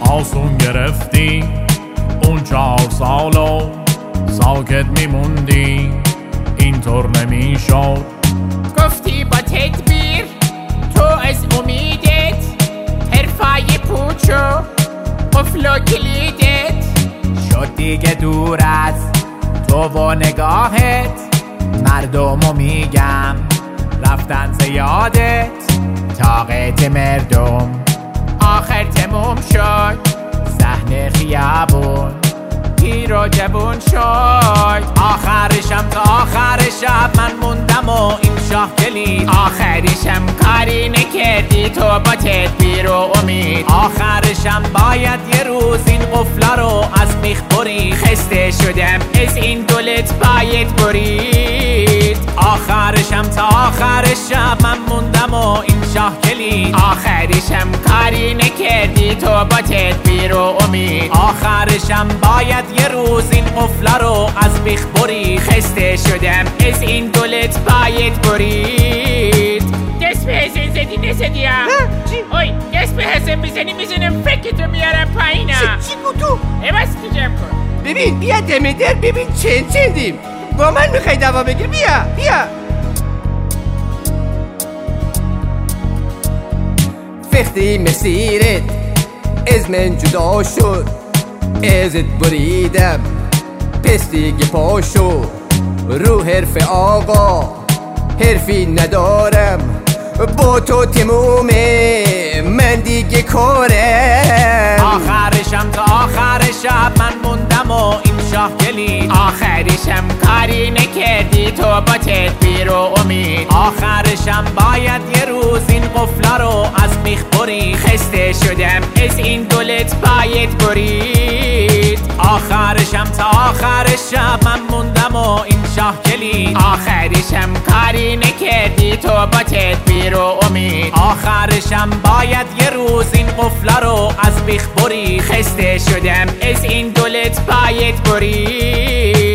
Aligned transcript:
آسون 0.00 0.56
گرفتی. 0.56 1.44
اون 2.24 2.44
چهار 2.44 2.90
سالو 2.98 3.60
ساکت 4.26 4.86
میموندی. 4.98 5.92
اینطور 6.58 7.06
نمی‌شد. 7.10 8.04
گفتی 8.78 9.24
با 9.24 9.36
تدبیر 9.36 10.24
تو 10.94 11.02
از 11.02 11.46
امیدت 11.58 12.44
حرفای 13.12 13.78
پوچو 13.78 14.62
قفل 15.32 15.66
و 15.66 15.78
کلیدت. 15.78 16.84
شد 17.50 17.76
دیگه 17.76 18.14
دور 18.14 18.58
از 18.60 18.94
تو 19.68 19.82
و 19.82 20.14
نگاهت. 20.14 21.20
مردمو 21.84 22.52
میگم 22.52 23.36
رفتن 24.06 24.52
زیادت. 24.52 25.48
طاقت 26.18 26.90
مردم. 26.90 27.77
آخر 29.08 29.34
تموم 29.34 29.36
شد 29.52 29.98
صحنه 30.60 31.10
خیابون. 31.10 32.10
پیر 32.76 33.14
و 33.14 33.28
جوون 33.28 33.80
شد 33.90 34.82
آخرشم 35.02 35.88
تا 35.90 36.00
آخر 36.00 36.58
شب 36.80 37.10
من 37.16 37.32
موندم 37.40 37.88
و 37.88 38.12
این 38.22 38.32
شاه 38.50 38.70
کلید 38.78 39.28
آخریشم 39.28 40.26
کاری 40.42 40.88
نکردی 40.88 41.68
تو 41.68 41.80
با 41.80 42.14
تدبیر 42.14 42.90
و 42.90 43.10
امید. 43.14 43.66
آخرشم 43.68 44.62
باید 44.62 45.20
یه 45.34 45.42
روز 45.42 45.80
این 45.86 46.00
قفلا 46.00 46.54
رو 46.54 46.84
از 47.02 47.16
میخ 47.22 47.42
برید. 47.42 47.94
خسته 47.94 48.50
شدم 48.50 48.98
از 49.22 49.36
این 49.36 49.60
دولت 49.60 50.12
باید 50.12 50.76
برید. 50.76 52.18
آخرشم 52.36 52.87
نکردی 59.38 59.44
تو 59.44 59.44
با 59.44 59.62
تدبیر 59.62 60.34
و 60.34 60.38
امید. 60.40 61.12
آخرشم 61.12 62.08
باید 62.08 62.64
یه 62.80 62.88
روز 62.88 63.24
این 63.32 63.44
قفلا 63.44 63.96
رو 63.96 64.30
از 64.36 64.64
بیخ 64.64 64.86
برید. 64.86 65.40
خسته 65.40 65.96
شدم 65.96 66.44
از 66.68 66.82
این 66.82 67.06
دولت 67.06 67.58
باید 67.58 68.22
برید. 68.22 69.62
دست 70.02 70.26
به 70.26 70.32
حسن 70.32 70.70
زدی 70.70 70.96
نزدی 70.96 71.46
اوی 72.32 72.52
دست 72.74 72.96
به 72.96 73.02
حسن 73.02 73.42
بزنی 73.42 73.72
می‌زنم 73.72 74.22
فکرتو 74.22 74.70
میارم 74.70 75.08
پایینا. 75.18 75.54
چی 75.54 75.94
گوتو؟ 76.04 76.38
عوض 76.64 76.88
تو 76.88 77.16
جمع 77.16 77.34
کن. 77.36 77.82
ببین 77.84 78.18
بیا 78.18 78.40
دمه 78.40 78.72
در 78.72 78.94
ببین 78.94 79.26
چند 79.26 79.72
چندیم. 79.72 80.18
با 80.58 80.70
من 80.70 80.90
می‌خوای 80.90 81.16
دوا 81.16 81.42
بگیر 81.42 81.66
بیا 81.66 82.04
بیا. 82.16 82.44
وقتی 87.32 87.78
مسیرت. 87.78 88.87
از 89.54 89.70
من 89.70 89.98
جدا 89.98 90.42
شد. 90.42 90.86
ازت 91.62 92.04
بریدم 92.20 93.00
پس 93.84 94.10
دیگه 94.10 94.46
پاشو 94.46 95.22
رو 95.88 96.22
حرف 96.22 96.68
آقا 96.70 97.48
حرفی 98.20 98.66
ندارم. 98.66 99.82
با 100.36 100.60
تو 100.60 100.84
تمومه 100.84 102.04
من 102.42 102.74
دیگه 102.74 103.22
کارم. 103.22 104.80
آخرشم 104.84 105.70
تا 105.70 105.82
آخر 105.82 106.40
شب 106.62 106.92
من 106.98 107.12
موندم 107.24 107.70
و 107.70 107.74
این 107.74 108.14
شاه 108.32 108.50
کلید 108.56 109.10
آخریشم 109.10 110.04
کاری 110.26 110.70
نکردی 110.70 111.50
تو 111.50 111.62
با 111.62 111.92
تدبیر 111.92 112.70
و 112.70 112.74
امید. 112.74 113.48
آخرشم 113.50 114.44
باید 114.56 115.02
یه 115.16 115.24
روز 115.24 115.60
این 115.68 115.82
قفلا 115.82 116.36
رو 116.36 116.66
از 117.08 117.14
میخ 117.14 117.24
برید 117.24 117.76
خسته 117.76 118.32
شدم. 118.32 119.04
از 119.04 119.18
این 119.18 119.42
دولت 119.42 119.94
باید 119.94 120.58
برید. 120.58 121.98
آخرشم 122.18 123.04
تا 123.04 123.24
آخر 123.24 123.86
شب 124.10 124.44
من 124.44 124.60
موندم 124.70 125.16
و 125.16 125.40
این 125.40 125.58
شاه 125.76 126.02
کلید. 126.02 126.56
آخریشم 126.56 127.52
کاری 127.70 128.16
نکردی 128.16 128.96
تو 128.96 129.08
با 129.08 129.38
تدبیر 129.38 130.16
و 130.16 130.38
امید. 130.42 130.92
آخرشم 130.94 131.90
باید 131.90 132.46
یه 132.60 132.70
روز 132.70 133.06
این 133.14 133.26
قفلا 133.26 133.78
رو 133.78 134.12
از 134.18 134.46
بیخ 134.46 134.68
برید 134.68 135.22
خسته 135.22 135.78
شدم 135.78 136.26
از 136.42 136.64
این 136.64 136.88
دولت 136.88 137.40
باید 137.46 138.02
برید. 138.02 139.27